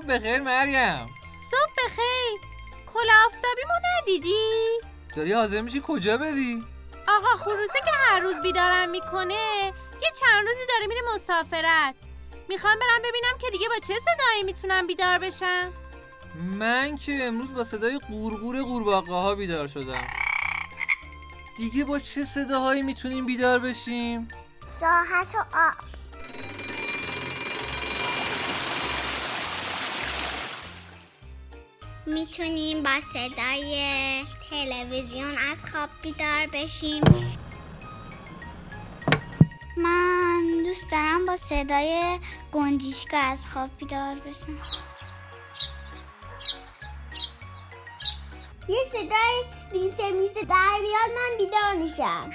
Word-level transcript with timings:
بخیر 0.00 0.40
مریم 0.40 1.10
صبح 1.50 1.84
بخیر 1.84 2.40
کل 2.94 3.10
آفتابیمو 3.26 3.74
ندیدی؟ 4.00 4.80
داری 5.16 5.32
حاضر 5.32 5.60
میشی 5.60 5.82
کجا 5.86 6.16
بری؟ 6.16 6.64
آقا 7.08 7.34
خروسه 7.44 7.78
که 7.78 7.90
هر 7.90 8.20
روز 8.20 8.42
بیدارم 8.42 8.90
می‌کنه 8.90 9.72
یه 10.02 10.10
چند 10.20 10.46
روزی 10.46 10.66
داره 10.68 10.86
میره 10.86 11.00
مسافرت 11.14 11.94
می‌خوام 12.48 12.74
برم 12.78 12.98
ببینم 12.98 13.38
که 13.40 13.50
دیگه 13.50 13.68
با 13.68 13.74
چه 13.88 13.94
صدایی 13.98 14.42
می‌تونم 14.44 14.86
بیدار 14.86 15.18
بشم 15.18 15.72
من 16.58 16.96
که 16.96 17.24
امروز 17.24 17.54
با 17.54 17.64
صدای 17.64 17.98
قورقور 18.08 18.62
قورباغه 18.62 19.12
ها 19.12 19.34
بیدار 19.34 19.68
شدم 19.68 20.06
دیگه 21.56 21.84
با 21.84 21.98
چه 21.98 22.24
صداهایی 22.24 22.82
می‌تونیم 22.82 23.26
بیدار 23.26 23.58
بشیم؟ 23.58 24.28
ساحت 24.80 25.34
و 25.34 25.38
آب 25.38 25.91
می‌تونیم 32.22 32.82
با 32.82 33.00
صدای 33.12 34.24
تلویزیون 34.50 35.38
از 35.38 35.58
خواب 35.72 35.90
بیدار 36.02 36.46
بشیم. 36.46 37.02
من 39.76 40.62
دوست 40.64 40.90
دارم 40.90 41.26
با 41.26 41.36
صدای 41.36 42.18
گنجیشکا 42.52 43.16
از 43.16 43.46
خواب 43.46 43.70
بیدار 43.78 44.14
بشم. 44.14 44.58
یه 48.68 48.84
صدای 48.92 49.44
ریسه 49.72 50.10
میسه 50.12 50.44
در 50.44 50.78
بیاد 50.80 51.10
من 51.16 51.38
بیدار 51.38 51.74
میشم. 51.74 52.30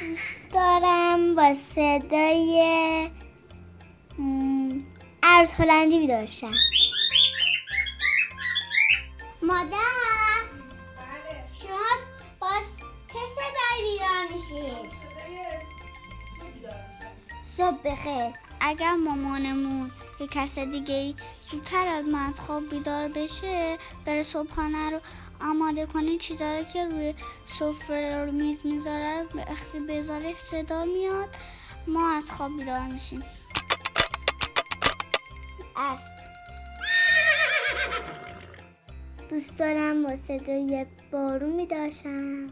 دوست 0.00 0.50
دارم 0.54 1.34
با 1.34 1.54
صدای 1.54 3.10
عرض 5.22 5.50
هلندی 5.50 5.98
بیدار 5.98 6.26
شم. 6.26 6.52
مادر. 9.50 10.42
شما 11.52 11.78
با 12.40 12.50
چه 13.12 13.18
صدایی 13.26 13.92
بیدار 13.92 14.32
میشید؟ 14.32 14.92
صبح 17.46 17.76
بخیر. 17.84 18.34
اگر 18.60 18.94
مامانمون 18.94 19.90
یه 20.20 20.26
کس 20.26 20.58
دیگه 20.58 20.94
ای 20.94 21.14
زودتر 21.50 21.88
از 21.88 22.06
ما 22.06 22.26
از 22.26 22.40
خواب 22.40 22.70
بیدار 22.70 23.08
بشه 23.08 23.78
بره 24.06 24.22
صبحانه 24.22 24.90
رو 24.90 25.00
آماده 25.40 25.86
کنه 25.86 26.18
چیزایی 26.18 26.64
که 26.64 26.84
روی 26.84 27.14
سفره 27.58 28.24
رو 28.24 28.32
میز 28.32 28.58
می‌ذاره 28.64 29.22
وقتی 29.34 29.80
بذاره 29.88 30.36
صدا 30.36 30.84
میاد 30.84 31.28
ما 31.86 32.16
از 32.16 32.30
خواب 32.30 32.56
بیدار 32.56 32.80
میشیم. 32.80 33.24
اسب 35.76 36.19
دوست 39.30 39.58
دارم 39.58 40.02
با 40.02 40.16
صدای 40.16 40.86
بارون 41.12 41.50
میداشم 41.50 42.46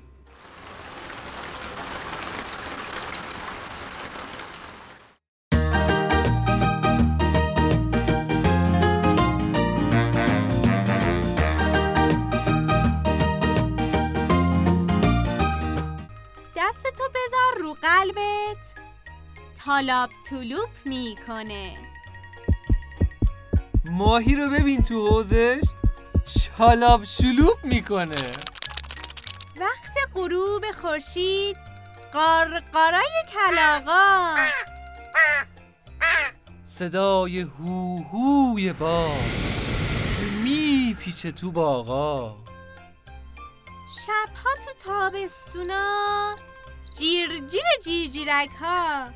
دستتو 16.57 17.05
بذار 17.15 17.59
رو 17.59 17.75
قلبت. 17.75 18.75
تالاب 19.65 20.11
طلوب 20.31 20.69
می‌کنه. 20.85 21.77
ماهی 23.85 24.35
رو 24.35 24.51
ببین 24.51 24.83
تو 24.83 25.09
حوزش. 25.09 25.78
شالاب 26.59 27.05
شلوب 27.05 27.59
می‌کنه. 27.65 28.33
وقت 29.61 29.97
غروب 30.15 30.65
خورشید. 30.83 31.57
قارقارای 32.13 33.25
کلاغا. 33.33 34.37
صدای 36.65 37.41
هو 37.41 38.03
هوی 38.03 38.73
باد 38.73 39.31
میپیچه 40.43 41.33
تو 41.33 41.53
باغا. 41.53 42.37
شبها 44.07 44.51
تو 44.65 44.85
تابستونا. 44.85 46.35
جیر 46.99 47.29
جیر 47.29 47.63
جیر 47.85 48.11
جیرک 48.11 48.51
ها 48.61 49.09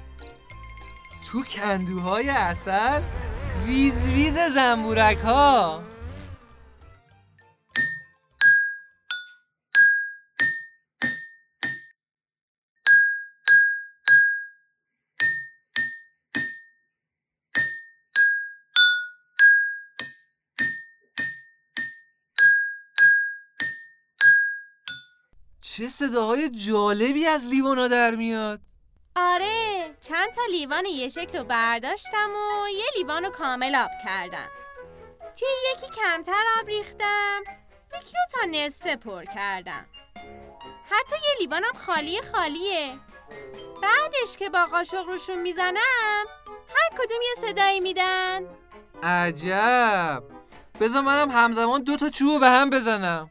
تو 1.27 1.43
کندوهای 1.43 2.29
اصل 2.29 3.03
ویز 3.67 4.09
ویز 4.09 4.39
زنبورک 4.39 5.19
ها 5.19 5.83
چه 25.77 25.89
صداهای 25.89 26.51
جالبی 26.51 27.27
از 27.27 27.47
لیوانا 27.47 27.89
در 27.89 28.15
میاد. 28.15 28.61
آره 29.17 29.91
چند 30.01 30.31
تا 30.31 30.43
لیوان 30.51 30.87
یه 30.87 31.09
شکل 31.09 31.39
رو 31.39 31.45
برداشتم 31.45 32.31
و 32.31 32.69
یه 32.69 32.85
لیوان 32.97 33.25
رو 33.25 33.31
کامل 33.31 33.75
آب 33.75 33.91
کردم. 34.05 34.49
توی 35.39 35.49
یکی 35.73 35.87
کمتر 35.87 36.45
آب 36.61 36.67
ریختم 36.67 37.41
یکی 37.97 38.17
رو 38.17 38.41
تا 38.41 38.41
نصفه 38.53 38.97
پر 38.97 39.25
کردم. 39.25 39.87
حتی 40.91 41.17
یه 41.17 41.39
لیوانم 41.41 41.73
خالی 41.87 42.21
خالیه. 42.33 42.95
بعدش 43.83 44.37
که 44.39 44.49
با 44.49 44.67
قاشق 44.67 45.07
روشون 45.07 45.39
می‌زنم 45.39 46.27
هر 46.69 46.99
کدوم 46.99 47.23
یه 47.23 47.49
صدایی 47.49 47.81
میدن. 47.81 48.47
عجب! 49.03 50.23
بذار 50.81 51.03
منم 51.03 51.31
همزمان 51.31 51.83
دو 51.83 51.97
تا 51.97 52.11
چوب 52.11 52.41
به 52.41 52.49
هم 52.49 52.71
بزنم. 52.71 53.31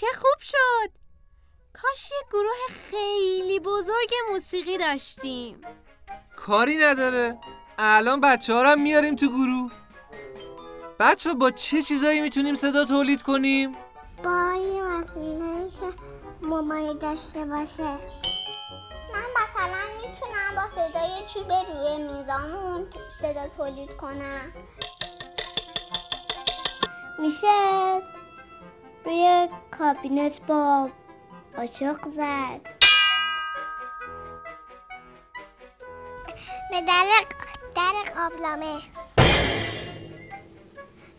چه 0.00 0.06
خوب 0.14 0.40
شد. 0.40 0.90
کاش 1.72 2.10
یه 2.10 2.26
گروه 2.30 2.90
خیلی 2.90 3.60
بزرگ 3.60 4.10
موسیقی 4.30 4.78
داشتیم. 4.78 5.60
کاری 6.36 6.76
نداره. 6.76 7.38
الان 7.78 8.20
بچه 8.20 8.54
ها 8.54 8.74
میاریم 8.74 9.16
تو 9.16 9.28
گروه. 9.28 9.72
بچه 11.00 11.34
با 11.34 11.50
چه 11.50 11.82
چیزایی 11.82 12.20
می‌تونیم 12.20 12.54
صدا 12.54 12.84
تولید 12.84 13.22
کنیم؟ 13.22 13.72
با 14.24 14.52
یه 14.54 14.82
وسیله 14.82 15.70
که 15.70 15.92
موبایل 16.42 16.98
داشته 16.98 17.44
باشه. 17.44 17.98
من 19.12 19.28
مثلا 19.42 19.84
می‌تونم 19.96 20.54
با 20.56 20.68
صدای 20.68 21.26
چوب 21.34 21.52
روی 21.52 21.96
میزامون 21.96 22.86
صدا 23.22 23.48
تولید 23.48 23.96
کنم. 23.96 24.52
میشه؟ 27.18 28.19
روی 29.04 29.48
کابینت 29.78 30.46
با 30.46 30.90
قاشق 31.56 32.08
زد. 32.08 32.60
به 36.70 36.80
در 36.80 37.06
در 37.74 38.12
قابلمه 38.14 38.80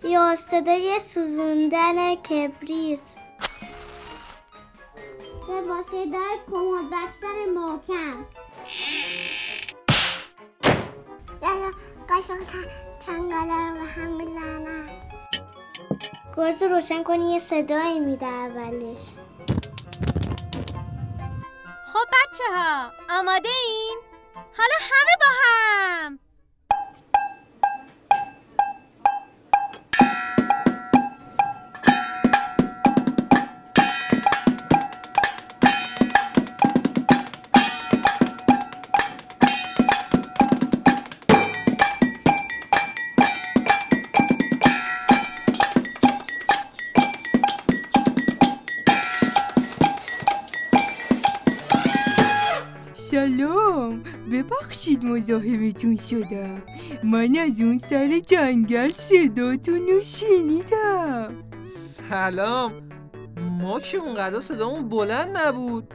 یا 0.03 0.35
صدای 0.35 0.99
سوزوندن 0.99 2.15
کبریت. 2.15 2.99
و 5.49 5.61
با 5.67 5.83
صدای 5.83 6.37
کمد 6.51 6.89
بستن 6.91 7.49
محکم. 7.55 8.25
در 11.41 11.71
قاشق 12.09 12.67
چنگاله 13.05 13.79
رو 13.79 13.85
هم 13.85 14.17
می‌زنن 14.17 15.10
گاز 16.35 16.63
رو 16.63 16.69
روشن 16.69 17.03
کنی 17.03 17.33
یه 17.33 17.39
صدایی 17.39 17.99
میده 17.99 18.25
اولش 18.25 18.99
خب 21.93 22.07
بچه 22.13 22.43
ها 22.55 22.91
آماده 23.19 23.49
این؟ 23.67 24.10
ببخشید 54.31 55.05
مزاحمتون 55.05 55.95
شدم. 55.95 56.63
من 57.03 57.37
از 57.37 57.61
اون 57.61 57.77
سر 57.77 58.19
جنگل 58.19 58.89
صداتون 58.89 59.87
رو 59.87 60.01
شنیدم. 60.01 61.43
سلام. 61.63 62.71
ما 63.61 63.79
که 63.79 63.97
اونقدر 63.97 64.39
صدامون 64.39 64.89
بلند 64.89 65.37
نبود. 65.37 65.93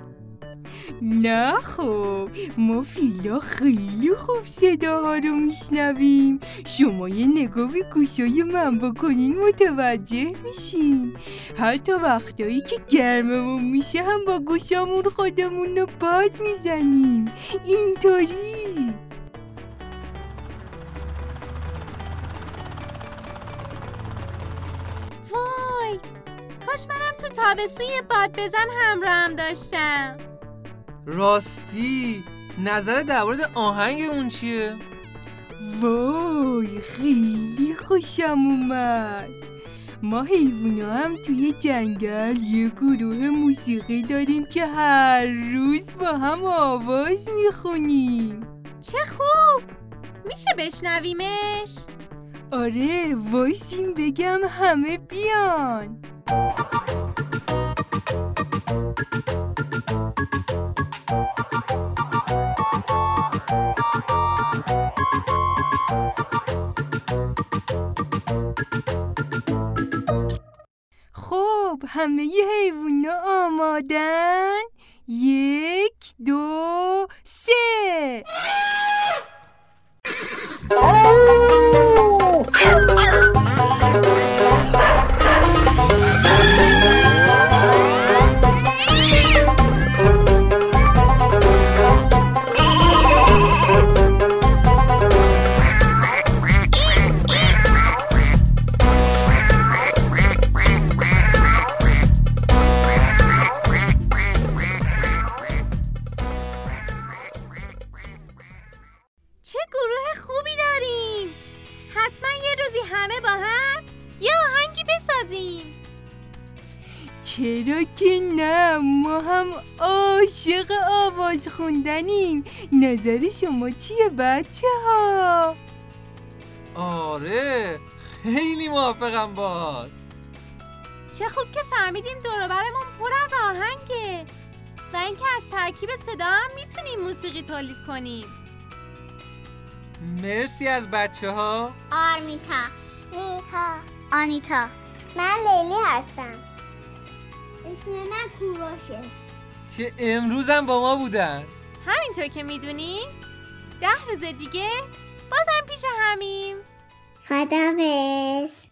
نه 1.03 1.53
خب 1.53 2.29
ما 2.59 2.83
فیلا 2.83 3.41
خیلی 3.41 4.15
خوب 4.17 4.45
صداها 4.45 5.15
رو 5.17 5.37
میشنویم. 5.37 6.41
شما 6.67 7.09
یه 7.09 7.27
نگاه 7.27 7.73
به 7.73 7.83
گوشای 7.95 8.43
من 8.43 8.79
بکنین 8.79 9.39
متوجه 9.39 10.33
میشین. 10.45 11.17
حتی 11.59 11.93
وقتایی 11.93 12.61
که 12.61 12.77
گرممون 12.89 13.65
میشه 13.65 14.03
هم 14.03 14.25
با 14.27 14.39
گوشامون 14.39 15.03
خودمون 15.03 15.77
رو 15.77 15.87
باد 16.01 16.41
می‌زنیم. 16.41 17.33
اینطوری. 17.67 18.27
وای 25.31 25.99
کاش 26.67 26.87
منم 26.89 27.13
تو 27.21 27.29
تابستون 27.29 27.87
یه 27.87 28.03
باد 28.03 28.33
بزن 28.33 28.67
همراهم 28.81 29.37
داشتم. 29.37 30.17
راستی 31.07 32.25
نظر 32.65 33.03
در 33.03 33.23
مورد 33.23 33.51
آهنگمون 33.55 34.29
چیه؟ 34.29 34.75
وای 35.81 36.81
خیلی 36.81 37.75
خوشم 37.87 38.39
اومد. 38.39 39.29
ما 40.03 40.23
حیوونا 40.23 40.93
هم 40.93 41.17
توی 41.17 41.53
جنگل 41.53 42.37
یه 42.43 42.69
گروه 42.69 43.31
موسیقی 43.31 44.03
داریم 44.03 44.45
که 44.55 44.67
هر 44.67 45.27
روز 45.55 45.87
با 46.01 46.19
هم 46.19 46.45
آواز 46.45 47.29
می‌خونیم. 47.37 48.47
چه 48.81 48.99
خوب! 48.99 49.63
میشه 50.25 50.51
بشنویمش؟ 50.59 51.77
آره 52.53 53.15
وایسین 53.33 53.95
بگم 53.95 54.41
همه 54.49 54.99
بیان. 54.99 56.03
همه 71.97 72.29
حیوونا 72.51 73.21
آمادن؟ 73.27 74.61
یک 75.09 76.15
دو 76.27 77.07
سه! 77.25 78.25
بسازیم 115.27 115.75
چرا 117.23 117.83
که 117.97 118.21
نه 118.37 118.79
ما 118.79 119.21
هم 119.21 119.47
عاشق 119.79 120.73
آواز 120.91 121.49
خوندنیم. 121.49 122.45
نظر 122.73 123.29
شما 123.29 123.71
چیه 123.71 124.09
بچه 124.19 124.67
ها؟ 124.87 125.57
آره 126.75 127.79
خیلی 128.23 128.69
موافقم 128.69 129.35
باهات. 129.35 129.91
چه 131.19 131.29
خوب 131.29 131.53
که 131.53 131.61
فهمیدیم 131.71 132.19
دوروبرمون 132.25 132.87
پر 132.99 133.11
از 133.25 133.33
آهنگه. 133.45 134.25
و 134.93 134.97
اینکه 134.97 135.25
از 135.37 135.43
ترکیب 135.53 135.91
صدا 135.97 136.25
هم 136.25 136.51
می‌تونیم 136.55 137.01
موسیقی 137.01 137.43
تولید 137.43 137.77
کنیم. 137.87 138.25
مرسی 140.23 140.69
از 140.69 140.91
بچه 140.91 141.31
ها 141.31 141.71
آرمیتا 141.93 142.63
نیتا 143.13 143.75
آنیتا. 144.13 144.86
من 145.17 145.37
لیلی 145.39 145.81
هستم. 145.85 146.33
اسم 147.73 147.91
من 147.91 148.29
کوروشه. 148.39 149.01
که 149.77 149.93
امروزم 149.99 150.67
با 150.67 150.81
ما 150.81 150.97
بودن. 150.97 151.45
همینطور 151.87 152.27
که 152.27 152.43
می‌دونیم 152.43 153.09
ده 153.81 154.05
روز 154.09 154.21
دیگه 154.21 154.71
بازم 155.31 155.67
پیش 155.69 155.83
همیم. 155.99 156.57
خدافز 157.25 158.66